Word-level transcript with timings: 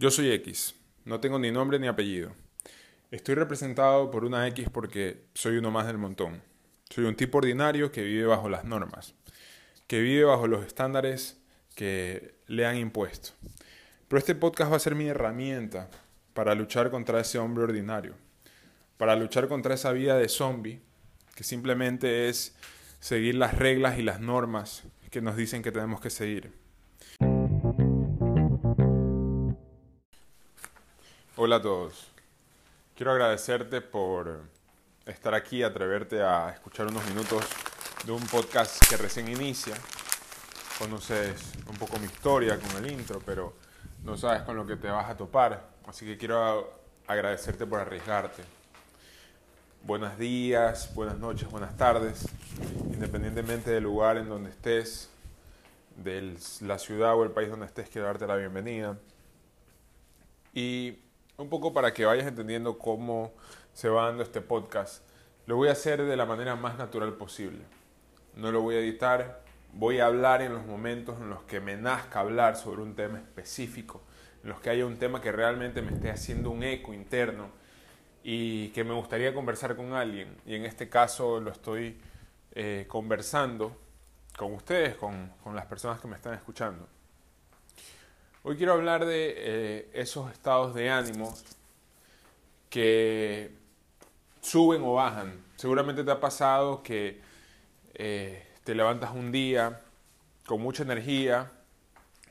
Yo 0.00 0.10
soy 0.10 0.32
X, 0.32 0.74
no 1.04 1.20
tengo 1.20 1.38
ni 1.38 1.50
nombre 1.50 1.78
ni 1.78 1.86
apellido. 1.86 2.32
Estoy 3.10 3.34
representado 3.34 4.10
por 4.10 4.24
una 4.24 4.48
X 4.48 4.70
porque 4.72 5.26
soy 5.34 5.58
uno 5.58 5.70
más 5.70 5.86
del 5.86 5.98
montón. 5.98 6.40
Soy 6.88 7.04
un 7.04 7.16
tipo 7.16 7.36
ordinario 7.36 7.92
que 7.92 8.02
vive 8.02 8.24
bajo 8.24 8.48
las 8.48 8.64
normas, 8.64 9.14
que 9.86 10.00
vive 10.00 10.24
bajo 10.24 10.46
los 10.46 10.64
estándares 10.64 11.38
que 11.74 12.34
le 12.46 12.64
han 12.64 12.78
impuesto. 12.78 13.32
Pero 14.08 14.18
este 14.18 14.34
podcast 14.34 14.72
va 14.72 14.76
a 14.76 14.80
ser 14.80 14.94
mi 14.94 15.06
herramienta 15.06 15.90
para 16.32 16.54
luchar 16.54 16.90
contra 16.90 17.20
ese 17.20 17.38
hombre 17.38 17.64
ordinario, 17.64 18.14
para 18.96 19.14
luchar 19.16 19.48
contra 19.48 19.74
esa 19.74 19.92
vida 19.92 20.16
de 20.16 20.30
zombie 20.30 20.80
que 21.34 21.44
simplemente 21.44 22.30
es 22.30 22.56
seguir 23.00 23.34
las 23.34 23.52
reglas 23.52 23.98
y 23.98 24.02
las 24.02 24.18
normas 24.18 24.82
que 25.10 25.20
nos 25.20 25.36
dicen 25.36 25.62
que 25.62 25.72
tenemos 25.72 26.00
que 26.00 26.08
seguir. 26.08 26.59
Hola 31.42 31.56
a 31.56 31.62
todos. 31.62 32.06
Quiero 32.94 33.12
agradecerte 33.12 33.80
por 33.80 34.42
estar 35.06 35.34
aquí, 35.34 35.62
atreverte 35.62 36.20
a 36.20 36.50
escuchar 36.50 36.88
unos 36.88 37.02
minutos 37.06 37.42
de 38.04 38.12
un 38.12 38.22
podcast 38.26 38.86
que 38.86 38.98
recién 38.98 39.26
inicia. 39.26 39.74
Conoces 40.78 41.54
un 41.66 41.76
poco 41.78 41.98
mi 41.98 42.04
historia 42.04 42.58
con 42.58 42.84
el 42.84 42.92
intro, 42.92 43.22
pero 43.24 43.54
no 44.04 44.18
sabes 44.18 44.42
con 44.42 44.54
lo 44.54 44.66
que 44.66 44.76
te 44.76 44.88
vas 44.88 45.08
a 45.08 45.16
topar. 45.16 45.66
Así 45.86 46.04
que 46.04 46.18
quiero 46.18 46.74
agradecerte 47.06 47.66
por 47.66 47.80
arriesgarte. 47.80 48.42
Buenos 49.84 50.18
días, 50.18 50.94
buenas 50.94 51.16
noches, 51.16 51.50
buenas 51.50 51.74
tardes, 51.74 52.28
independientemente 52.92 53.70
del 53.70 53.84
lugar 53.84 54.18
en 54.18 54.28
donde 54.28 54.50
estés, 54.50 55.08
de 55.96 56.36
la 56.60 56.78
ciudad 56.78 57.16
o 57.16 57.24
el 57.24 57.30
país 57.30 57.48
donde 57.48 57.64
estés, 57.64 57.88
quiero 57.88 58.08
darte 58.08 58.26
la 58.26 58.36
bienvenida. 58.36 58.98
Y 60.52 60.98
un 61.40 61.48
poco 61.48 61.72
para 61.72 61.92
que 61.92 62.04
vayas 62.04 62.26
entendiendo 62.26 62.78
cómo 62.78 63.32
se 63.72 63.88
va 63.88 64.06
dando 64.06 64.22
este 64.22 64.40
podcast. 64.40 65.02
Lo 65.46 65.56
voy 65.56 65.68
a 65.68 65.72
hacer 65.72 66.02
de 66.02 66.16
la 66.16 66.26
manera 66.26 66.54
más 66.54 66.76
natural 66.76 67.14
posible. 67.14 67.60
No 68.36 68.52
lo 68.52 68.60
voy 68.60 68.76
a 68.76 68.80
editar, 68.80 69.42
voy 69.72 70.00
a 70.00 70.06
hablar 70.06 70.42
en 70.42 70.52
los 70.52 70.64
momentos 70.66 71.18
en 71.20 71.30
los 71.30 71.42
que 71.44 71.60
me 71.60 71.76
nazca 71.76 72.20
hablar 72.20 72.56
sobre 72.56 72.82
un 72.82 72.94
tema 72.94 73.18
específico, 73.18 74.02
en 74.42 74.50
los 74.50 74.60
que 74.60 74.70
haya 74.70 74.86
un 74.86 74.98
tema 74.98 75.20
que 75.20 75.32
realmente 75.32 75.82
me 75.82 75.92
esté 75.92 76.10
haciendo 76.10 76.50
un 76.50 76.62
eco 76.62 76.92
interno 76.92 77.48
y 78.22 78.68
que 78.68 78.84
me 78.84 78.92
gustaría 78.92 79.34
conversar 79.34 79.76
con 79.76 79.94
alguien. 79.94 80.36
Y 80.44 80.54
en 80.54 80.66
este 80.66 80.88
caso 80.88 81.40
lo 81.40 81.50
estoy 81.50 81.98
eh, 82.52 82.84
conversando 82.86 83.76
con 84.36 84.52
ustedes, 84.52 84.94
con, 84.96 85.32
con 85.42 85.56
las 85.56 85.66
personas 85.66 86.00
que 86.00 86.06
me 86.06 86.16
están 86.16 86.34
escuchando. 86.34 86.86
Hoy 88.42 88.56
quiero 88.56 88.72
hablar 88.72 89.04
de 89.04 89.34
eh, 89.36 89.90
esos 89.92 90.32
estados 90.32 90.74
de 90.74 90.88
ánimo 90.88 91.34
que 92.70 93.50
suben 94.40 94.80
o 94.82 94.94
bajan. 94.94 95.44
Seguramente 95.56 96.04
te 96.04 96.10
ha 96.10 96.20
pasado 96.20 96.82
que 96.82 97.20
eh, 97.92 98.46
te 98.64 98.74
levantas 98.74 99.10
un 99.10 99.30
día 99.30 99.82
con 100.46 100.62
mucha 100.62 100.84
energía, 100.84 101.52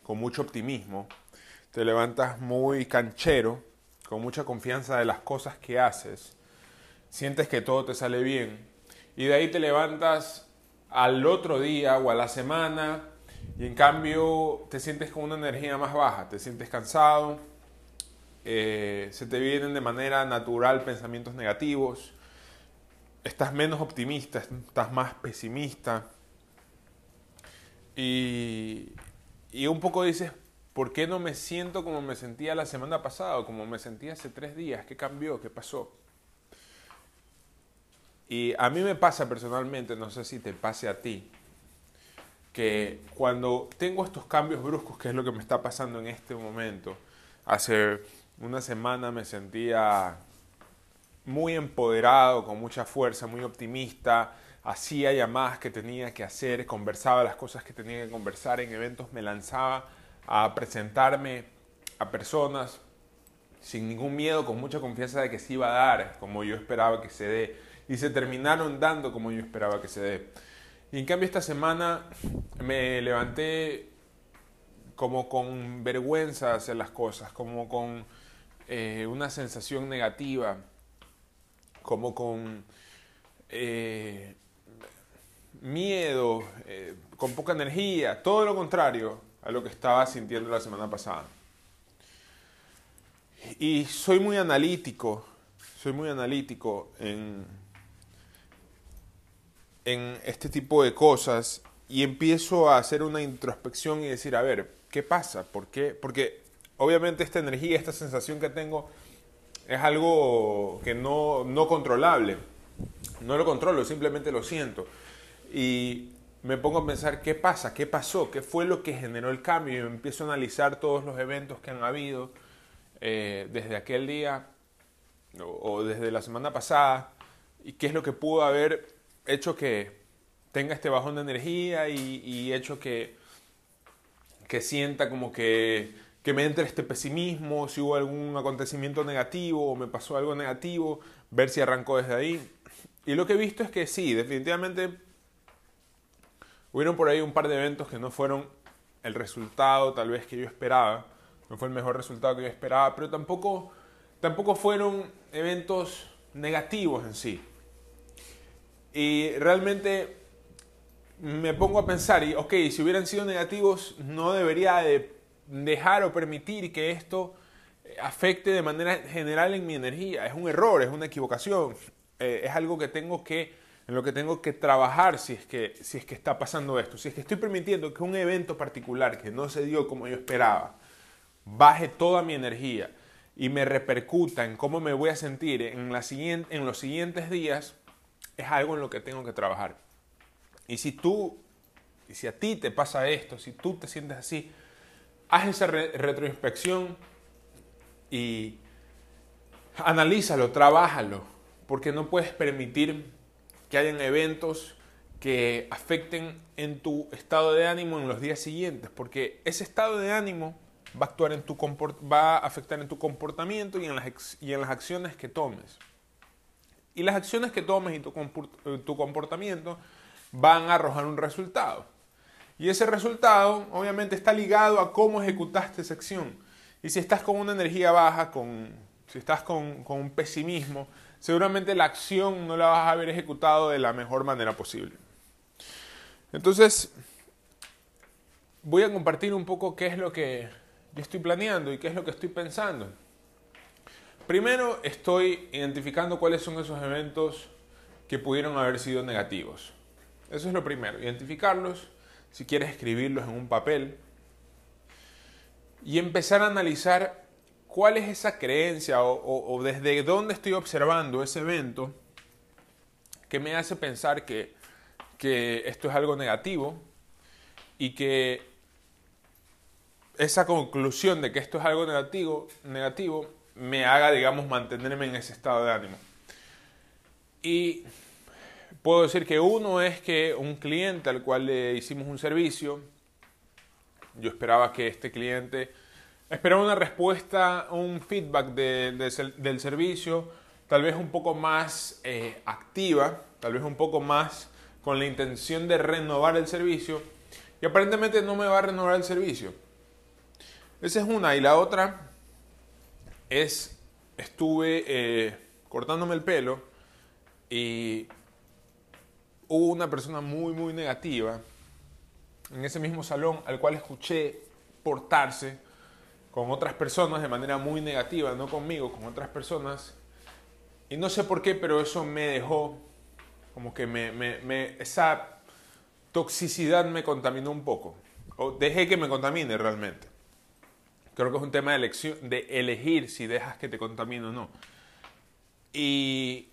con 0.01 0.17
mucho 0.17 0.41
optimismo, 0.41 1.07
te 1.69 1.85
levantas 1.85 2.41
muy 2.41 2.87
canchero, 2.87 3.63
con 4.07 4.19
mucha 4.19 4.45
confianza 4.45 4.97
de 4.97 5.05
las 5.05 5.19
cosas 5.19 5.59
que 5.59 5.79
haces, 5.79 6.35
sientes 7.11 7.47
que 7.47 7.61
todo 7.61 7.85
te 7.85 7.93
sale 7.93 8.23
bien 8.23 8.67
y 9.15 9.25
de 9.25 9.35
ahí 9.35 9.51
te 9.51 9.59
levantas 9.59 10.47
al 10.89 11.23
otro 11.27 11.59
día 11.59 11.99
o 11.99 12.09
a 12.09 12.15
la 12.15 12.27
semana 12.27 13.03
y 13.57 13.65
en 13.65 13.75
cambio 13.75 14.67
te 14.69 14.79
sientes 14.79 15.11
con 15.11 15.23
una 15.23 15.35
energía 15.35 15.77
más 15.77 15.93
baja, 15.93 16.29
te 16.29 16.39
sientes 16.39 16.69
cansado, 16.69 17.39
eh, 18.45 19.09
se 19.11 19.25
te 19.25 19.39
vienen 19.39 19.73
de 19.73 19.81
manera 19.81 20.25
natural 20.25 20.83
pensamientos 20.83 21.33
negativos, 21.33 22.13
estás 23.23 23.53
menos 23.53 23.81
optimista, 23.81 24.39
estás 24.39 24.91
más 24.91 25.13
pesimista. 25.15 26.05
Y, 27.95 28.93
y 29.51 29.67
un 29.67 29.81
poco 29.81 30.03
dices, 30.03 30.31
¿por 30.73 30.93
qué 30.93 31.05
no 31.05 31.19
me 31.19 31.33
siento 31.33 31.83
como 31.83 32.01
me 32.01 32.15
sentía 32.15 32.55
la 32.55 32.65
semana 32.65 33.01
pasada, 33.01 33.45
como 33.45 33.65
me 33.65 33.77
sentía 33.77 34.13
hace 34.13 34.29
tres 34.29 34.55
días? 34.55 34.85
¿Qué 34.85 34.95
cambió? 34.95 35.41
¿Qué 35.41 35.49
pasó? 35.49 35.91
Y 38.29 38.53
a 38.57 38.69
mí 38.69 38.81
me 38.81 38.95
pasa 38.95 39.27
personalmente, 39.27 39.95
no 39.95 40.09
sé 40.11 40.23
si 40.23 40.39
te 40.39 40.53
pase 40.53 40.87
a 40.87 41.01
ti, 41.01 41.29
que 42.53 43.01
cuando 43.15 43.69
tengo 43.77 44.03
estos 44.03 44.25
cambios 44.25 44.63
bruscos, 44.63 44.97
que 44.97 45.09
es 45.09 45.13
lo 45.13 45.23
que 45.23 45.31
me 45.31 45.39
está 45.39 45.61
pasando 45.61 45.99
en 45.99 46.07
este 46.07 46.35
momento, 46.35 46.97
hace 47.45 47.99
una 48.39 48.61
semana 48.61 49.11
me 49.11 49.25
sentía 49.25 50.17
muy 51.25 51.55
empoderado, 51.55 52.45
con 52.45 52.59
mucha 52.59 52.85
fuerza, 52.85 53.27
muy 53.27 53.43
optimista, 53.43 54.33
hacía 54.63 55.13
llamadas 55.13 55.59
que 55.59 55.69
tenía 55.69 56.13
que 56.13 56.23
hacer, 56.23 56.65
conversaba 56.65 57.23
las 57.23 57.35
cosas 57.35 57.63
que 57.63 57.73
tenía 57.73 58.03
que 58.05 58.11
conversar 58.11 58.59
en 58.59 58.73
eventos, 58.73 59.11
me 59.13 59.21
lanzaba 59.21 59.89
a 60.27 60.53
presentarme 60.55 61.45
a 61.99 62.09
personas 62.11 62.79
sin 63.61 63.89
ningún 63.89 64.15
miedo, 64.15 64.45
con 64.45 64.59
mucha 64.59 64.79
confianza 64.79 65.21
de 65.21 65.29
que 65.29 65.39
se 65.39 65.53
iba 65.53 65.67
a 65.67 65.87
dar 65.87 66.17
como 66.19 66.43
yo 66.43 66.55
esperaba 66.55 67.01
que 67.01 67.09
se 67.09 67.25
dé. 67.25 67.59
Y 67.87 67.97
se 67.97 68.09
terminaron 68.09 68.79
dando 68.79 69.11
como 69.11 69.31
yo 69.31 69.39
esperaba 69.39 69.81
que 69.81 69.87
se 69.87 70.01
dé. 70.01 70.29
Y 70.91 70.99
en 70.99 71.05
cambio 71.05 71.27
esta 71.27 71.41
semana 71.41 72.03
me 72.63 73.01
levanté 73.01 73.89
como 74.95 75.29
con 75.29 75.83
vergüenza 75.83 76.55
hacer 76.55 76.75
las 76.75 76.89
cosas, 76.89 77.31
como 77.31 77.69
con 77.69 78.05
eh, 78.67 79.05
una 79.07 79.29
sensación 79.29 79.87
negativa, 79.87 80.57
como 81.83 82.15
con 82.15 82.63
eh, 83.49 84.35
miedo, 85.61 86.43
eh, 86.65 86.95
con 87.17 87.33
poca 87.33 87.53
energía, 87.53 88.23
todo 88.23 88.43
lo 88.43 88.55
contrario 88.55 89.21
a 89.43 89.51
lo 89.51 89.63
que 89.63 89.69
estaba 89.69 90.05
sintiendo 90.07 90.49
la 90.49 90.59
semana 90.59 90.89
pasada. 90.89 91.25
Y 93.59 93.85
soy 93.85 94.19
muy 94.19 94.37
analítico, 94.37 95.23
soy 95.77 95.93
muy 95.93 96.09
analítico 96.09 96.91
en 96.99 97.45
en 99.93 100.19
este 100.23 100.49
tipo 100.49 100.83
de 100.83 100.93
cosas 100.93 101.63
y 101.87 102.03
empiezo 102.03 102.69
a 102.69 102.77
hacer 102.77 103.01
una 103.01 103.21
introspección 103.21 104.03
y 104.03 104.07
decir, 104.07 104.35
a 104.35 104.43
ver, 104.43 104.69
¿qué 104.91 105.01
pasa? 105.01 105.43
¿Por 105.43 105.67
qué? 105.67 105.95
Porque 105.99 106.43
obviamente 106.77 107.23
esta 107.23 107.39
energía, 107.39 107.77
esta 107.77 107.91
sensación 107.91 108.39
que 108.39 108.49
tengo 108.49 108.89
es 109.67 109.79
algo 109.79 110.79
que 110.83 110.93
no, 110.93 111.43
no 111.43 111.67
controlable. 111.67 112.37
No 113.21 113.37
lo 113.37 113.45
controlo, 113.45 113.83
simplemente 113.83 114.31
lo 114.31 114.43
siento. 114.43 114.85
Y 115.51 116.11
me 116.43 116.57
pongo 116.57 116.79
a 116.79 116.85
pensar, 116.85 117.21
¿qué 117.21 117.33
pasa? 117.33 117.73
¿Qué 117.73 117.87
pasó? 117.87 118.29
¿Qué 118.29 118.43
fue 118.43 118.65
lo 118.65 118.83
que 118.83 118.93
generó 118.93 119.31
el 119.31 119.41
cambio? 119.41 119.73
Y 119.73 119.77
empiezo 119.77 120.23
a 120.23 120.27
analizar 120.27 120.79
todos 120.79 121.03
los 121.03 121.19
eventos 121.19 121.59
que 121.59 121.71
han 121.71 121.83
habido 121.83 122.29
eh, 123.01 123.47
desde 123.51 123.75
aquel 123.75 124.05
día 124.05 124.47
o, 125.39 125.71
o 125.71 125.83
desde 125.83 126.11
la 126.11 126.21
semana 126.21 126.53
pasada 126.53 127.11
y 127.63 127.73
qué 127.73 127.87
es 127.87 127.93
lo 127.93 128.03
que 128.03 128.13
pudo 128.13 128.43
haber 128.43 128.98
hecho 129.33 129.55
que 129.55 129.99
tenga 130.51 130.73
este 130.73 130.89
bajón 130.89 131.15
de 131.15 131.21
energía 131.21 131.89
y, 131.89 132.53
hecho 132.53 132.79
que, 132.79 133.15
que 134.47 134.61
sienta 134.61 135.09
como 135.09 135.31
que, 135.31 135.93
que 136.23 136.33
me 136.33 136.45
entre 136.45 136.65
este 136.65 136.83
pesimismo, 136.83 137.67
si 137.67 137.81
hubo 137.81 137.95
algún 137.95 138.35
acontecimiento 138.35 139.03
negativo 139.03 139.71
o 139.71 139.75
me 139.75 139.87
pasó 139.87 140.17
algo 140.17 140.35
negativo, 140.35 140.99
ver 141.31 141.49
si 141.49 141.61
arrancó 141.61 141.97
desde 141.97 142.15
ahí. 142.15 142.51
Y 143.05 143.15
lo 143.15 143.25
que 143.25 143.33
he 143.33 143.37
visto 143.37 143.63
es 143.63 143.71
que 143.71 143.87
sí, 143.87 144.13
definitivamente 144.13 144.97
hubieron 146.71 146.95
por 146.95 147.09
ahí 147.09 147.21
un 147.21 147.33
par 147.33 147.47
de 147.47 147.55
eventos 147.55 147.87
que 147.87 147.99
no 147.99 148.11
fueron 148.11 148.47
el 149.03 149.13
resultado 149.13 149.93
tal 149.93 150.09
vez 150.09 150.25
que 150.25 150.37
yo 150.37 150.45
esperaba, 150.45 151.05
no 151.49 151.57
fue 151.57 151.67
el 151.67 151.73
mejor 151.73 151.95
resultado 151.95 152.35
que 152.35 152.43
yo 152.43 152.47
esperaba, 152.47 152.95
pero 152.95 153.09
tampoco, 153.09 153.71
tampoco 154.19 154.55
fueron 154.55 155.11
eventos 155.31 156.07
negativos 156.33 157.05
en 157.05 157.13
sí. 157.13 157.41
Y 158.93 159.31
realmente 159.37 160.17
me 161.21 161.53
pongo 161.53 161.79
a 161.79 161.85
pensar, 161.85 162.23
y 162.23 162.33
ok, 162.33 162.53
si 162.71 162.81
hubieran 162.81 163.05
sido 163.05 163.25
negativos, 163.25 163.95
no 163.99 164.33
debería 164.33 164.77
de 164.77 165.13
dejar 165.47 166.03
o 166.03 166.13
permitir 166.13 166.71
que 166.71 166.91
esto 166.91 167.35
afecte 168.01 168.51
de 168.51 168.61
manera 168.61 168.95
general 168.95 169.53
en 169.53 169.65
mi 169.65 169.75
energía. 169.75 170.25
Es 170.25 170.33
un 170.33 170.47
error, 170.47 170.81
es 170.81 170.89
una 170.89 171.05
equivocación, 171.05 171.75
eh, 172.19 172.41
es 172.43 172.51
algo 172.51 172.77
que 172.77 172.87
tengo 172.87 173.23
que, 173.23 173.53
en 173.87 173.95
lo 173.95 174.03
que 174.03 174.11
tengo 174.11 174.41
que 174.41 174.53
trabajar 174.53 175.19
si 175.19 175.33
es 175.33 175.45
que, 175.45 175.75
si 175.81 175.97
es 175.97 176.05
que 176.05 176.15
está 176.15 176.37
pasando 176.37 176.79
esto. 176.79 176.97
Si 176.97 177.09
es 177.09 177.13
que 177.13 177.21
estoy 177.21 177.37
permitiendo 177.37 177.93
que 177.93 178.03
un 178.03 178.15
evento 178.15 178.57
particular 178.57 179.21
que 179.21 179.31
no 179.31 179.49
se 179.49 179.65
dio 179.65 179.87
como 179.87 180.07
yo 180.07 180.15
esperaba, 180.15 180.75
baje 181.45 181.87
toda 181.87 182.21
mi 182.21 182.33
energía 182.33 182.91
y 183.35 183.49
me 183.49 183.65
repercuta 183.65 184.45
en 184.45 184.57
cómo 184.57 184.79
me 184.79 184.93
voy 184.93 185.09
a 185.09 185.15
sentir 185.15 185.61
en, 185.61 185.91
la 185.91 186.01
siguiente, 186.01 186.55
en 186.55 186.65
los 186.65 186.77
siguientes 186.77 187.29
días, 187.29 187.75
es 188.39 188.47
algo 188.47 188.75
en 188.75 188.81
lo 188.81 188.89
que 188.89 188.99
tengo 188.99 189.23
que 189.23 189.33
trabajar. 189.33 189.77
Y 190.67 190.77
si 190.77 190.91
tú, 190.91 191.37
y 192.07 192.13
si 192.13 192.27
a 192.27 192.39
ti 192.39 192.55
te 192.55 192.71
pasa 192.71 193.07
esto, 193.09 193.37
si 193.37 193.51
tú 193.51 193.75
te 193.75 193.87
sientes 193.87 194.17
así, 194.17 194.51
haz 195.27 195.47
esa 195.47 195.67
retroinspección 195.67 196.95
y 198.09 198.57
analízalo, 199.77 200.51
trabájalo, 200.51 201.23
porque 201.67 201.91
no 201.91 202.09
puedes 202.09 202.29
permitir 202.29 203.11
que 203.69 203.77
hayan 203.77 203.99
eventos 204.01 204.75
que 205.19 205.67
afecten 205.69 206.39
en 206.55 206.79
tu 206.79 207.09
estado 207.11 207.53
de 207.53 207.67
ánimo 207.67 207.99
en 207.99 208.07
los 208.07 208.21
días 208.21 208.39
siguientes, 208.39 208.89
porque 208.89 209.41
ese 209.43 209.63
estado 209.63 209.99
de 209.99 210.13
ánimo 210.13 210.57
va 210.99 211.07
a, 211.07 211.09
actuar 211.09 211.33
en 211.33 211.43
tu 211.43 211.57
va 212.11 212.37
a 212.37 212.39
afectar 212.39 212.79
en 212.79 212.87
tu 212.87 212.97
comportamiento 212.97 213.79
y 213.79 213.85
en, 213.85 213.95
las, 213.95 214.37
y 214.39 214.53
en 214.53 214.61
las 214.61 214.69
acciones 214.69 215.15
que 215.15 215.27
tomes. 215.27 215.77
Y 216.95 217.03
las 217.03 217.15
acciones 217.15 217.51
que 217.51 217.61
tomes 217.61 217.95
y 217.95 217.99
tu, 217.99 218.11
tu 218.79 218.97
comportamiento 218.97 219.77
van 220.31 220.69
a 220.69 220.75
arrojar 220.75 221.05
un 221.05 221.17
resultado. 221.17 221.85
Y 222.57 222.69
ese 222.69 222.85
resultado 222.85 223.67
obviamente 223.71 224.15
está 224.15 224.33
ligado 224.33 224.79
a 224.79 224.91
cómo 224.91 225.21
ejecutaste 225.21 225.81
esa 225.81 225.93
acción. 225.93 226.37
Y 226.83 226.89
si 226.89 226.99
estás 226.99 227.21
con 227.21 227.37
una 227.37 227.53
energía 227.53 227.91
baja, 227.91 228.31
con, 228.31 228.69
si 229.07 229.17
estás 229.17 229.43
con, 229.43 229.83
con 229.83 229.99
un 229.99 230.09
pesimismo, 230.09 230.87
seguramente 231.19 231.73
la 231.75 231.85
acción 231.85 232.47
no 232.47 232.57
la 232.57 232.67
vas 232.67 232.87
a 232.87 232.91
haber 232.91 233.09
ejecutado 233.09 233.69
de 233.69 233.79
la 233.79 233.93
mejor 233.93 234.23
manera 234.23 234.55
posible. 234.55 234.95
Entonces, 236.31 236.91
voy 238.61 238.83
a 238.83 238.91
compartir 238.91 239.33
un 239.33 239.45
poco 239.45 239.75
qué 239.75 239.87
es 239.87 239.97
lo 239.97 240.11
que 240.11 240.49
yo 240.93 241.01
estoy 241.01 241.19
planeando 241.19 241.73
y 241.73 241.77
qué 241.77 241.87
es 241.87 241.95
lo 241.95 242.03
que 242.03 242.11
estoy 242.11 242.29
pensando. 242.29 242.91
Primero, 244.29 244.79
estoy 244.83 245.49
identificando 245.51 246.19
cuáles 246.19 246.43
son 246.43 246.59
esos 246.59 246.79
eventos 246.83 247.49
que 248.07 248.19
pudieron 248.19 248.59
haber 248.59 248.77
sido 248.77 249.01
negativos. 249.01 249.73
Eso 250.29 250.49
es 250.49 250.53
lo 250.53 250.63
primero, 250.63 250.99
identificarlos, 250.99 251.87
si 252.29 252.45
quieres 252.45 252.69
escribirlos 252.69 253.23
en 253.23 253.31
un 253.31 253.47
papel 253.47 253.97
y 255.83 255.97
empezar 255.97 256.43
a 256.43 256.45
analizar 256.45 257.25
cuál 257.67 257.97
es 257.97 258.07
esa 258.07 258.37
creencia 258.37 259.01
o, 259.01 259.63
desde 259.63 260.03
dónde 260.03 260.35
estoy 260.35 260.53
observando 260.53 261.23
ese 261.23 261.39
evento 261.39 261.91
que 263.29 263.39
me 263.39 263.55
hace 263.55 263.75
pensar 263.77 264.25
que, 264.25 264.53
que 265.17 265.63
esto 265.65 265.89
es 265.89 265.95
algo 265.95 266.15
negativo 266.15 266.79
y 267.79 267.95
que 267.95 268.43
esa 270.19 270.45
conclusión 270.45 271.19
de 271.19 271.31
que 271.31 271.39
esto 271.39 271.57
es 271.57 271.65
algo 271.65 271.87
negativo, 271.87 272.47
negativo 272.63 273.38
me 273.59 273.85
haga, 273.85 274.11
digamos, 274.11 274.47
mantenerme 274.47 275.05
en 275.05 275.15
ese 275.15 275.33
estado 275.33 275.65
de 275.65 275.71
ánimo. 275.71 275.97
Y 277.41 277.83
puedo 278.81 279.03
decir 279.03 279.25
que 279.25 279.39
uno 279.39 279.81
es 279.81 279.99
que 279.99 280.33
un 280.33 280.55
cliente 280.55 281.09
al 281.09 281.21
cual 281.21 281.45
le 281.45 281.73
hicimos 281.73 282.07
un 282.07 282.17
servicio, 282.17 282.79
yo 284.15 284.29
esperaba 284.29 284.73
que 284.73 284.87
este 284.87 285.11
cliente 285.11 285.71
esperaba 286.29 286.63
una 286.63 286.75
respuesta, 286.75 287.67
un 287.71 288.01
feedback 288.01 288.47
del 288.47 289.59
servicio, 289.59 290.31
tal 290.67 290.83
vez 290.83 290.95
un 290.95 291.09
poco 291.09 291.33
más 291.33 292.01
eh, 292.03 292.41
activa, 292.45 293.23
tal 293.39 293.53
vez 293.53 293.63
un 293.63 293.75
poco 293.75 293.99
más 293.99 294.49
con 294.83 294.99
la 294.99 295.05
intención 295.05 295.67
de 295.67 295.77
renovar 295.77 296.37
el 296.37 296.47
servicio, 296.47 297.01
y 297.61 297.65
aparentemente 297.65 298.21
no 298.21 298.35
me 298.35 298.45
va 298.45 298.59
a 298.59 298.61
renovar 298.61 298.95
el 298.95 299.03
servicio. 299.03 299.53
Esa 300.81 301.01
es 301.01 301.07
una, 301.07 301.35
y 301.35 301.41
la 301.41 301.57
otra 301.57 302.08
es, 303.29 303.79
estuve 304.17 304.83
eh, 304.87 305.37
cortándome 305.69 306.15
el 306.15 306.23
pelo 306.23 306.61
y 307.49 308.07
hubo 309.47 309.67
una 309.67 309.89
persona 309.89 310.21
muy, 310.21 310.53
muy 310.53 310.73
negativa 310.73 311.41
en 312.53 312.65
ese 312.65 312.79
mismo 312.79 313.03
salón 313.03 313.41
al 313.45 313.59
cual 313.59 313.75
escuché 313.75 314.41
portarse 314.83 315.59
con 316.31 316.51
otras 316.51 316.73
personas 316.73 317.21
de 317.21 317.27
manera 317.27 317.57
muy 317.57 317.81
negativa, 317.81 318.33
no 318.33 318.47
conmigo, 318.47 318.91
con 318.91 319.05
otras 319.05 319.29
personas. 319.29 319.95
Y 320.89 320.97
no 320.97 321.09
sé 321.09 321.23
por 321.23 321.41
qué, 321.41 321.55
pero 321.55 321.81
eso 321.81 322.05
me 322.05 322.27
dejó, 322.27 322.77
como 323.53 323.73
que 323.73 323.87
me, 323.87 324.81
esa 324.81 325.39
toxicidad 326.11 326.85
me 326.85 327.03
contaminó 327.03 327.51
un 327.51 327.63
poco. 327.63 327.95
O 328.37 328.51
dejé 328.51 328.87
que 328.87 328.97
me 328.97 329.09
contamine 329.09 329.57
realmente. 329.57 330.07
Creo 331.15 331.31
que 331.31 331.37
es 331.37 331.43
un 331.43 331.51
tema 331.51 331.71
de, 331.71 331.77
elección, 331.77 332.29
de 332.29 332.47
elegir 332.49 333.09
si 333.09 333.27
dejas 333.27 333.57
que 333.57 333.67
te 333.67 333.77
contamine 333.77 334.27
o 334.27 334.31
no. 334.31 334.49
Y 335.73 336.49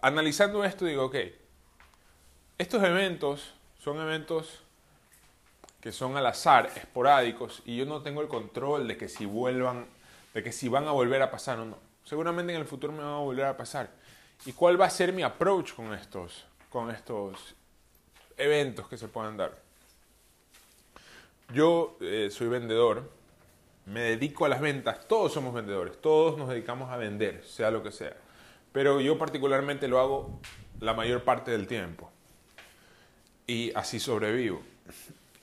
analizando 0.00 0.64
esto 0.64 0.84
digo, 0.84 1.04
ok, 1.04 1.16
estos 2.58 2.82
eventos 2.82 3.54
son 3.78 4.00
eventos 4.00 4.60
que 5.80 5.90
son 5.90 6.16
al 6.16 6.26
azar, 6.26 6.70
esporádicos, 6.76 7.62
y 7.64 7.76
yo 7.76 7.86
no 7.86 8.02
tengo 8.02 8.22
el 8.22 8.28
control 8.28 8.86
de 8.86 8.96
que 8.96 9.08
si 9.08 9.26
vuelvan, 9.26 9.86
de 10.32 10.42
que 10.42 10.52
si 10.52 10.68
van 10.68 10.86
a 10.86 10.92
volver 10.92 11.20
a 11.22 11.30
pasar 11.30 11.58
o 11.58 11.64
no. 11.64 11.76
Seguramente 12.04 12.52
en 12.52 12.60
el 12.60 12.66
futuro 12.66 12.92
me 12.92 13.00
van 13.00 13.14
a 13.14 13.18
volver 13.18 13.46
a 13.46 13.56
pasar. 13.56 13.90
¿Y 14.46 14.52
cuál 14.52 14.80
va 14.80 14.86
a 14.86 14.90
ser 14.90 15.12
mi 15.12 15.22
approach 15.22 15.74
con 15.74 15.92
estos, 15.92 16.44
con 16.70 16.90
estos 16.90 17.54
eventos 18.36 18.88
que 18.88 18.96
se 18.96 19.08
puedan 19.08 19.36
dar? 19.36 19.60
Yo 21.52 21.96
eh, 22.00 22.28
soy 22.30 22.48
vendedor, 22.48 23.10
me 23.86 24.00
dedico 24.00 24.44
a 24.44 24.48
las 24.48 24.60
ventas, 24.60 25.06
todos 25.08 25.32
somos 25.32 25.54
vendedores, 25.54 26.00
todos 26.00 26.38
nos 26.38 26.48
dedicamos 26.48 26.90
a 26.90 26.96
vender, 26.96 27.44
sea 27.44 27.70
lo 27.70 27.82
que 27.82 27.90
sea 27.90 28.16
pero 28.72 29.00
yo 29.00 29.18
particularmente 29.18 29.86
lo 29.86 30.00
hago 30.00 30.40
la 30.80 30.94
mayor 30.94 31.22
parte 31.22 31.50
del 31.50 31.66
tiempo. 31.66 32.10
Y 33.46 33.72
así 33.74 34.00
sobrevivo. 34.00 34.62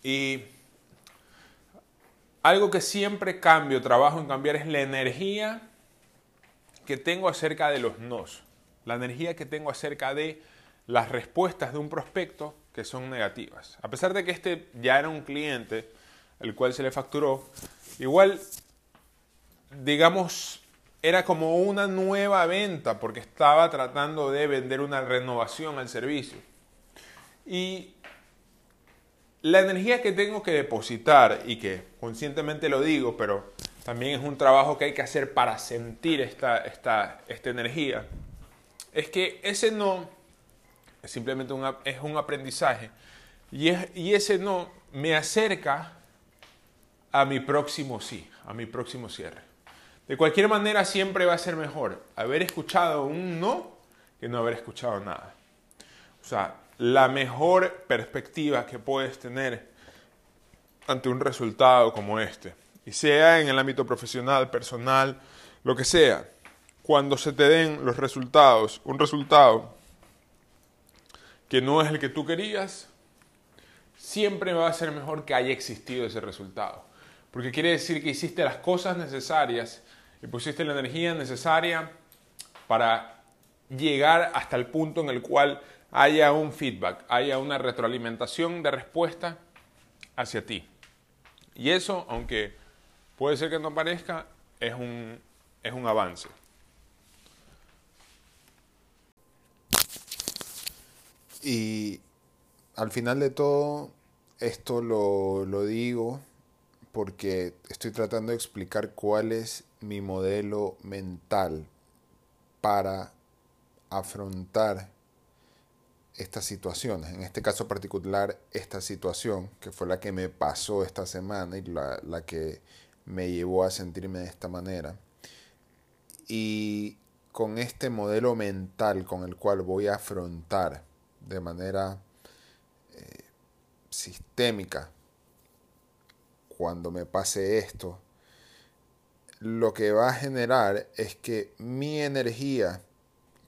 Y 0.04 0.44
algo 2.42 2.72
que 2.72 2.82
siempre 2.82 3.40
cambio, 3.40 3.82
trabajo 3.82 4.20
en 4.20 4.28
cambiar, 4.28 4.56
es 4.56 4.66
la 4.66 4.82
energía 4.82 5.62
que 6.86 6.98
tengo 6.98 7.30
acerca 7.30 7.70
de 7.70 7.80
los 7.80 8.00
nos. 8.00 8.42
La 8.86 8.96
energía 8.96 9.36
que 9.36 9.46
tengo 9.46 9.70
acerca 9.70 10.16
de 10.16 10.42
las 10.90 11.10
respuestas 11.10 11.72
de 11.72 11.78
un 11.78 11.88
prospecto 11.88 12.56
que 12.74 12.84
son 12.84 13.12
negativas. 13.12 13.78
A 13.84 13.90
pesar 13.92 14.12
de 14.12 14.26
que 14.26 14.32
este 14.32 14.70
ya 14.82 14.98
era 14.98 15.08
un 15.08 15.22
cliente, 15.22 15.88
el 16.40 16.56
cual 16.56 16.74
se 16.74 16.82
le 16.82 16.90
facturó, 16.90 17.48
igual, 18.00 18.42
digamos, 19.84 20.64
era 21.04 21.24
como 21.24 21.58
una 21.58 21.86
nueva 21.86 22.44
venta 22.48 23.00
porque 23.00 23.20
estaba 23.20 23.70
tratando 23.70 24.32
de 24.32 24.48
vender 24.48 24.82
una 24.82 25.02
renovación 25.02 25.78
al 25.78 25.90
servicio. 25.90 26.40
Y 27.46 27.94
la 29.44 29.60
energía 29.60 30.02
que 30.02 30.12
tengo 30.12 30.42
que 30.42 30.54
depositar 30.54 31.44
y 31.46 31.58
que 31.60 31.84
conscientemente 32.00 32.68
lo 32.68 32.82
digo, 32.82 33.16
pero 33.16 33.54
también 33.86 34.20
es 34.20 34.26
un 34.26 34.40
trabajo 34.40 34.80
que 34.80 34.86
hay 34.86 34.94
que 34.96 35.04
hacer 35.04 35.36
para 35.36 35.60
sentir 35.60 36.20
esta, 36.20 36.58
esta, 36.58 37.22
esta 37.28 37.52
energía, 37.52 38.08
es 38.92 39.12
que 39.12 39.40
ese 39.44 39.70
no 39.70 40.18
es 41.02 41.12
simplemente 41.12 41.54
es 41.86 42.02
un 42.02 42.18
aprendizaje 42.18 42.90
y, 43.52 43.70
y 43.96 44.14
ese 44.14 44.38
no 44.38 44.70
me 44.92 45.16
acerca 45.16 45.94
a 47.12 47.26
mi 47.26 47.40
próximo 47.40 48.00
sí, 48.02 48.30
a 48.46 48.54
mi 48.54 48.66
próximo 48.66 49.10
cierre. 49.10 49.42
De 50.08 50.18
cualquier 50.18 50.48
manera, 50.48 50.86
siempre 50.86 51.26
va 51.26 51.34
a 51.34 51.38
ser 51.38 51.56
mejor 51.56 52.04
haber 52.16 52.42
escuchado 52.42 53.04
un 53.04 53.40
no 53.40 53.78
que 54.20 54.28
no 54.28 54.40
haber 54.40 54.56
escuchado 54.56 55.00
nada. 55.00 55.34
O 56.22 56.28
sea, 56.28 56.56
la 56.80 57.08
mejor 57.08 57.86
perspectiva 57.88 58.66
que 58.66 58.80
puedes 58.80 59.20
tener 59.20 59.70
ante 60.88 61.10
un 61.10 61.20
resultado 61.20 61.94
como 61.94 62.20
este, 62.20 62.56
y 62.86 62.92
sea 62.92 63.40
en 63.40 63.50
el 63.50 63.60
ámbito 63.60 63.86
profesional, 63.86 64.50
personal, 64.50 65.20
lo 65.64 65.76
que 65.76 65.86
sea, 65.86 66.28
cuando 66.82 67.18
se 67.18 67.34
te 67.34 67.48
den 67.48 67.86
los 67.86 67.98
resultados, 67.98 68.82
un 68.84 68.98
resultado 68.98 69.78
que 71.50 71.62
no 71.62 71.82
es 71.82 71.90
el 71.90 72.00
que 72.00 72.10
tú 72.10 72.26
querías, 72.26 72.88
siempre 73.98 74.54
va 74.54 74.68
a 74.68 74.74
ser 74.74 74.92
mejor 74.92 75.26
que 75.26 75.34
haya 75.34 75.52
existido 75.52 76.06
ese 76.06 76.22
resultado. 76.22 76.86
Porque 77.32 77.52
quiere 77.52 77.72
decir 77.72 78.02
que 78.02 78.12
hiciste 78.12 78.44
las 78.44 78.58
cosas 78.58 78.98
necesarias 78.98 79.84
y 80.22 80.28
pusiste 80.28 80.64
la 80.64 80.74
energía 80.74 81.14
necesaria 81.14 81.92
para 82.68 83.24
llegar 83.70 84.32
hasta 84.34 84.56
el 84.56 84.68
punto 84.68 85.02
en 85.02 85.10
el 85.10 85.22
cual 85.22 85.62
haya 85.92 86.32
un 86.32 86.54
feedback, 86.54 87.04
haya 87.10 87.38
una 87.40 87.58
retroalimentación 87.58 88.64
de 88.64 88.72
respuesta 88.72 89.38
hacia 90.16 90.46
ti. 90.46 90.68
Y 91.56 91.72
eso, 91.72 92.06
aunque 92.10 92.56
puede 93.18 93.38
ser 93.38 93.50
que 93.50 93.60
no 93.60 93.74
parezca, 93.74 94.28
es 94.60 94.74
un, 94.74 95.20
es 95.64 95.74
un 95.74 95.88
avance. 95.88 96.30
Y 101.42 102.02
al 102.76 102.92
final 102.92 103.20
de 103.20 103.30
todo, 103.30 103.92
esto 104.40 104.82
lo, 104.82 105.46
lo 105.46 105.66
digo 105.66 106.20
porque 106.92 107.54
estoy 107.70 107.92
tratando 107.92 108.32
de 108.32 108.36
explicar 108.36 108.92
cuál 108.92 109.32
es 109.32 109.64
mi 109.82 110.02
modelo 110.02 110.76
mental 110.84 111.66
para 112.62 113.14
afrontar 113.90 114.90
estas 116.20 116.46
situaciones. 116.46 117.14
En 117.14 117.24
este 117.24 117.42
caso 117.42 117.68
particular, 117.68 118.38
esta 118.52 118.82
situación, 118.82 119.50
que 119.62 119.72
fue 119.72 119.88
la 119.88 120.00
que 120.00 120.12
me 120.12 120.30
pasó 120.30 120.84
esta 120.84 121.06
semana 121.06 121.58
y 121.58 121.62
la, 121.62 122.24
que 122.26 122.62
me 123.06 123.32
llevó 123.32 123.64
a 123.64 123.72
sentirme 123.72 124.20
de 124.20 124.26
esta 124.26 124.48
manera. 124.48 124.98
Y 126.28 126.98
con 127.32 127.58
este 127.58 127.90
modelo 127.90 128.36
mental 128.36 129.06
con 129.06 129.24
el 129.24 129.36
cual 129.38 129.62
voy 129.62 129.88
a 129.88 129.96
afrontar 129.96 130.84
de 131.30 131.40
manera 131.40 131.98
eh, 132.96 133.24
sistémica 133.90 134.90
cuando 136.58 136.92
me 136.92 137.06
pase 137.06 137.60
esto, 137.60 138.00
lo 139.40 139.74
que 139.74 139.92
va 139.92 140.10
a 140.10 140.14
generar 140.14 140.88
es 140.98 141.16
que 141.16 141.54
mi 141.60 142.02
energía 142.02 142.82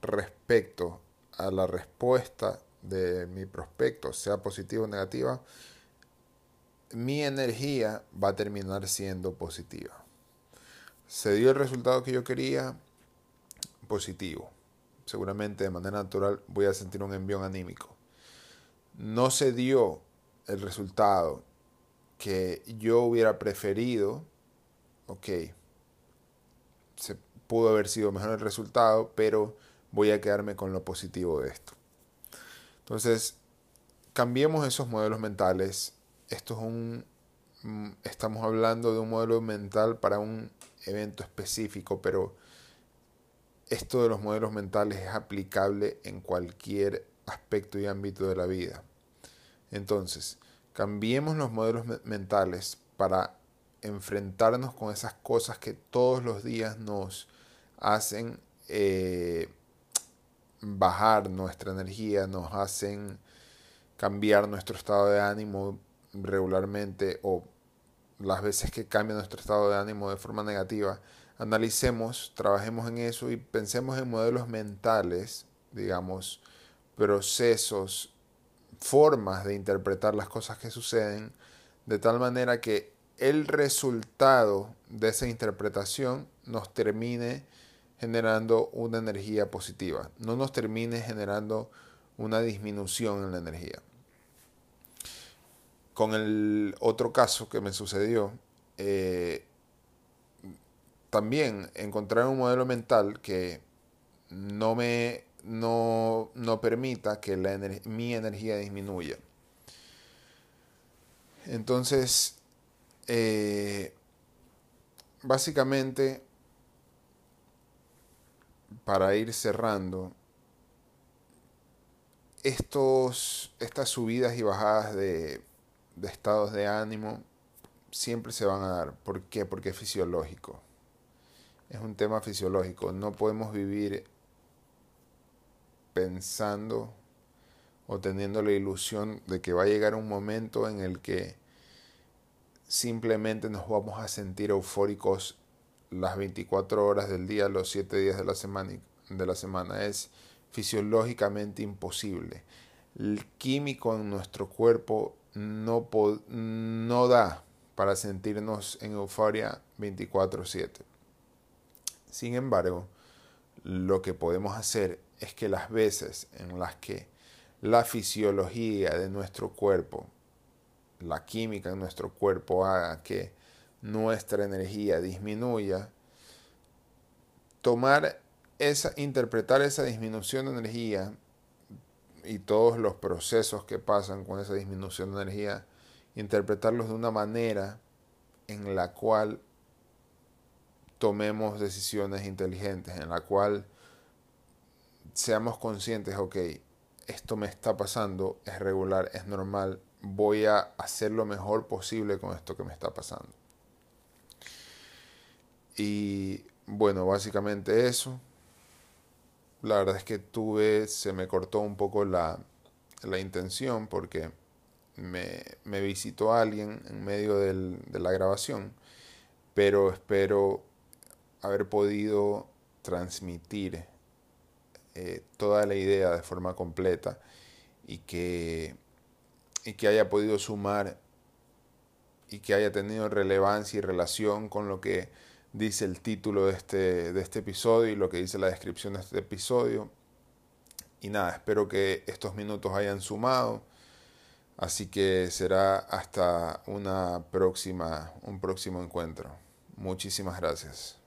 respecto 0.00 1.00
a 1.36 1.50
la 1.50 1.66
respuesta 1.66 2.58
de 2.80 3.26
mi 3.26 3.44
prospecto, 3.46 4.12
sea 4.12 4.38
positiva 4.38 4.84
o 4.84 4.86
negativa, 4.86 5.40
mi 6.92 7.22
energía 7.22 8.02
va 8.22 8.28
a 8.28 8.36
terminar 8.36 8.88
siendo 8.88 9.34
positiva. 9.34 9.94
Se 11.08 11.34
dio 11.34 11.50
el 11.50 11.56
resultado 11.56 12.02
que 12.02 12.12
yo 12.12 12.24
quería, 12.24 12.74
positivo. 13.88 14.51
Seguramente 15.04 15.64
de 15.64 15.70
manera 15.70 16.02
natural 16.02 16.40
voy 16.48 16.66
a 16.66 16.74
sentir 16.74 17.02
un 17.02 17.12
envión 17.12 17.42
anímico. 17.42 17.96
No 18.94 19.30
se 19.30 19.52
dio 19.52 20.00
el 20.46 20.60
resultado 20.60 21.42
que 22.18 22.62
yo 22.78 23.00
hubiera 23.00 23.38
preferido, 23.38 24.24
ok, 25.06 25.28
se 26.96 27.16
pudo 27.46 27.70
haber 27.70 27.88
sido 27.88 28.12
mejor 28.12 28.30
el 28.30 28.40
resultado, 28.40 29.10
pero 29.14 29.56
voy 29.90 30.10
a 30.10 30.20
quedarme 30.20 30.56
con 30.56 30.72
lo 30.72 30.84
positivo 30.84 31.40
de 31.40 31.50
esto. 31.50 31.72
Entonces, 32.80 33.36
cambiemos 34.12 34.66
esos 34.66 34.88
modelos 34.88 35.20
mentales. 35.20 35.94
Esto 36.28 36.54
es 36.54 36.60
un 36.60 37.04
mm, 37.62 37.90
estamos 38.04 38.44
hablando 38.44 38.92
de 38.92 39.00
un 39.00 39.10
modelo 39.10 39.40
mental 39.40 39.98
para 39.98 40.18
un 40.18 40.50
evento 40.86 41.22
específico, 41.22 42.00
pero 42.00 42.36
esto 43.72 44.02
de 44.02 44.10
los 44.10 44.20
modelos 44.20 44.52
mentales 44.52 44.98
es 44.98 45.08
aplicable 45.08 45.98
en 46.04 46.20
cualquier 46.20 47.06
aspecto 47.24 47.78
y 47.78 47.86
ámbito 47.86 48.28
de 48.28 48.36
la 48.36 48.44
vida. 48.44 48.82
Entonces, 49.70 50.38
cambiemos 50.74 51.36
los 51.36 51.50
modelos 51.50 51.86
mentales 52.04 52.76
para 52.98 53.34
enfrentarnos 53.80 54.74
con 54.74 54.92
esas 54.92 55.14
cosas 55.14 55.58
que 55.58 55.72
todos 55.72 56.22
los 56.22 56.44
días 56.44 56.78
nos 56.78 57.28
hacen 57.78 58.38
eh, 58.68 59.48
bajar 60.60 61.30
nuestra 61.30 61.72
energía, 61.72 62.26
nos 62.26 62.52
hacen 62.52 63.18
cambiar 63.96 64.48
nuestro 64.48 64.76
estado 64.76 65.08
de 65.08 65.20
ánimo 65.20 65.78
regularmente 66.12 67.20
o 67.22 67.42
las 68.18 68.42
veces 68.42 68.70
que 68.70 68.86
cambia 68.86 69.16
nuestro 69.16 69.40
estado 69.40 69.70
de 69.70 69.76
ánimo 69.78 70.10
de 70.10 70.18
forma 70.18 70.42
negativa, 70.42 71.00
analicemos, 71.38 72.32
trabajemos 72.34 72.88
en 72.88 72.98
eso 72.98 73.30
y 73.30 73.36
pensemos 73.36 73.98
en 73.98 74.10
modelos 74.10 74.48
mentales, 74.48 75.46
digamos, 75.72 76.40
procesos, 76.96 78.12
formas 78.78 79.44
de 79.44 79.54
interpretar 79.54 80.14
las 80.14 80.28
cosas 80.28 80.58
que 80.58 80.70
suceden, 80.70 81.32
de 81.86 81.98
tal 81.98 82.18
manera 82.18 82.60
que 82.60 82.92
el 83.18 83.46
resultado 83.46 84.74
de 84.88 85.08
esa 85.08 85.26
interpretación 85.26 86.26
nos 86.44 86.72
termine 86.74 87.44
generando 87.98 88.68
una 88.72 88.98
energía 88.98 89.50
positiva, 89.50 90.10
no 90.18 90.36
nos 90.36 90.52
termine 90.52 91.00
generando 91.00 91.70
una 92.18 92.40
disminución 92.40 93.22
en 93.22 93.32
la 93.32 93.38
energía. 93.38 93.80
Con 95.94 96.14
el 96.14 96.74
otro 96.80 97.12
caso 97.12 97.48
que 97.48 97.60
me 97.60 97.72
sucedió, 97.72 98.32
eh, 98.78 99.44
también 101.12 101.70
encontrar 101.74 102.26
un 102.26 102.38
modelo 102.38 102.64
mental 102.64 103.20
que 103.20 103.60
no 104.30 104.74
me 104.74 105.24
no, 105.44 106.30
permita 106.62 107.20
que 107.20 107.36
la 107.36 107.52
mi 107.84 108.14
energía 108.14 108.56
disminuya. 108.56 109.18
Entonces, 111.44 112.36
eh, 113.08 113.92
básicamente 115.22 116.22
para 118.86 119.14
ir 119.14 119.34
cerrando, 119.34 120.12
estos, 122.42 123.54
estas 123.60 123.90
subidas 123.90 124.38
y 124.38 124.42
bajadas 124.42 124.94
de, 124.94 125.42
de 125.94 126.08
estados 126.08 126.52
de 126.52 126.66
ánimo 126.66 127.22
siempre 127.90 128.32
se 128.32 128.46
van 128.46 128.62
a 128.62 128.68
dar. 128.68 128.94
¿Por 128.94 129.20
qué? 129.24 129.44
Porque 129.44 129.68
es 129.68 129.76
fisiológico. 129.76 130.71
Es 131.72 131.80
un 131.80 131.94
tema 131.94 132.20
fisiológico. 132.20 132.92
No 132.92 133.12
podemos 133.12 133.50
vivir 133.50 134.04
pensando 135.94 136.92
o 137.86 137.98
teniendo 137.98 138.42
la 138.42 138.52
ilusión 138.52 139.22
de 139.26 139.40
que 139.40 139.54
va 139.54 139.62
a 139.62 139.66
llegar 139.66 139.94
un 139.94 140.06
momento 140.06 140.68
en 140.68 140.80
el 140.80 141.00
que 141.00 141.34
simplemente 142.68 143.48
nos 143.48 143.66
vamos 143.70 143.98
a 143.98 144.08
sentir 144.08 144.50
eufóricos 144.50 145.38
las 145.90 146.18
24 146.18 146.86
horas 146.86 147.08
del 147.08 147.26
día, 147.26 147.48
los 147.48 147.70
7 147.70 147.96
días 147.96 148.18
de 148.18 148.24
la 148.24 148.34
semana, 148.34 148.78
de 149.08 149.26
la 149.26 149.34
semana. 149.34 149.86
Es 149.86 150.10
fisiológicamente 150.50 151.62
imposible. 151.62 152.42
El 152.98 153.24
químico 153.38 153.94
en 153.96 154.10
nuestro 154.10 154.50
cuerpo 154.50 155.16
no, 155.32 155.88
no 156.28 157.08
da 157.08 157.44
para 157.76 157.96
sentirnos 157.96 158.76
en 158.82 158.92
euforia 158.92 159.62
24/7. 159.78 160.91
Sin 162.12 162.34
embargo, 162.34 162.86
lo 163.64 164.02
que 164.02 164.12
podemos 164.12 164.54
hacer 164.54 165.00
es 165.18 165.32
que 165.32 165.48
las 165.48 165.70
veces 165.70 166.28
en 166.34 166.58
las 166.58 166.76
que 166.76 167.06
la 167.62 167.84
fisiología 167.84 168.90
de 168.98 169.08
nuestro 169.08 169.48
cuerpo, 169.48 170.06
la 171.00 171.24
química 171.24 171.70
en 171.70 171.78
nuestro 171.78 172.10
cuerpo 172.12 172.66
haga 172.66 173.02
que 173.02 173.32
nuestra 173.80 174.44
energía 174.44 175.00
disminuya, 175.00 175.88
tomar 177.62 178.20
esa, 178.58 178.92
interpretar 178.96 179.62
esa 179.62 179.82
disminución 179.82 180.44
de 180.44 180.52
energía 180.52 181.14
y 182.24 182.40
todos 182.40 182.76
los 182.76 182.94
procesos 182.96 183.64
que 183.64 183.78
pasan 183.78 184.26
con 184.26 184.38
esa 184.38 184.52
disminución 184.52 185.14
de 185.14 185.22
energía, 185.22 185.64
interpretarlos 186.14 186.88
de 186.88 186.94
una 186.94 187.10
manera 187.10 187.80
en 188.48 188.76
la 188.76 188.92
cual 188.92 189.40
tomemos 191.02 191.58
decisiones 191.58 192.24
inteligentes, 192.28 192.96
en 192.96 193.08
la 193.08 193.22
cual 193.22 193.66
seamos 195.14 195.58
conscientes, 195.58 196.14
ok, 196.16 196.36
esto 197.08 197.34
me 197.34 197.48
está 197.48 197.76
pasando, 197.76 198.38
es 198.44 198.60
regular, 198.60 199.10
es 199.12 199.26
normal, 199.26 199.80
voy 200.00 200.44
a 200.44 200.60
hacer 200.78 201.10
lo 201.10 201.24
mejor 201.24 201.66
posible 201.66 202.20
con 202.20 202.36
esto 202.36 202.56
que 202.56 202.62
me 202.62 202.72
está 202.72 202.94
pasando. 202.94 203.30
Y 205.76 206.44
bueno, 206.66 207.04
básicamente 207.04 207.88
eso. 207.88 208.20
La 209.62 209.78
verdad 209.78 209.96
es 209.96 210.04
que 210.04 210.20
tuve, 210.20 210.86
se 210.86 211.12
me 211.12 211.26
cortó 211.26 211.58
un 211.58 211.74
poco 211.74 212.04
la, 212.04 212.38
la 213.02 213.18
intención 213.18 213.88
porque 213.88 214.30
me, 214.94 215.42
me, 215.64 215.80
visitó 215.80 216.32
alguien 216.32 216.80
en 216.88 217.04
medio 217.04 217.38
del, 217.38 217.82
de 217.88 217.98
la 217.98 218.12
grabación, 218.12 218.72
pero 219.52 219.92
espero 219.92 220.62
haber 221.42 221.68
podido 221.68 222.48
transmitir 222.82 223.84
eh, 224.94 225.22
toda 225.36 225.66
la 225.66 225.74
idea 225.74 226.10
de 226.10 226.22
forma 226.22 226.54
completa 226.54 227.18
y 227.86 227.98
que, 227.98 228.76
y 229.64 229.74
que 229.74 229.88
haya 229.88 230.08
podido 230.08 230.38
sumar 230.38 230.98
y 232.30 232.38
que 232.40 232.54
haya 232.54 232.72
tenido 232.72 233.08
relevancia 233.08 233.78
y 233.78 233.80
relación 233.80 234.48
con 234.48 234.68
lo 234.68 234.80
que 234.80 235.08
dice 235.52 235.84
el 235.84 236.00
título 236.00 236.46
de 236.46 236.52
este, 236.52 237.12
de 237.12 237.20
este 237.20 237.40
episodio 237.40 237.92
y 237.92 237.96
lo 237.96 238.08
que 238.08 238.18
dice 238.18 238.38
la 238.38 238.48
descripción 238.48 238.94
de 238.94 239.00
este 239.00 239.18
episodio. 239.18 239.90
Y 241.00 241.10
nada, 241.10 241.30
espero 241.32 241.68
que 241.68 242.04
estos 242.06 242.34
minutos 242.34 242.72
hayan 242.72 243.00
sumado. 243.00 243.62
Así 244.56 244.86
que 244.86 245.28
será 245.30 245.78
hasta 245.78 246.62
una 246.66 247.24
próxima, 247.30 248.12
un 248.22 248.40
próximo 248.40 248.82
encuentro. 248.82 249.30
Muchísimas 249.76 250.38
gracias. 250.40 251.01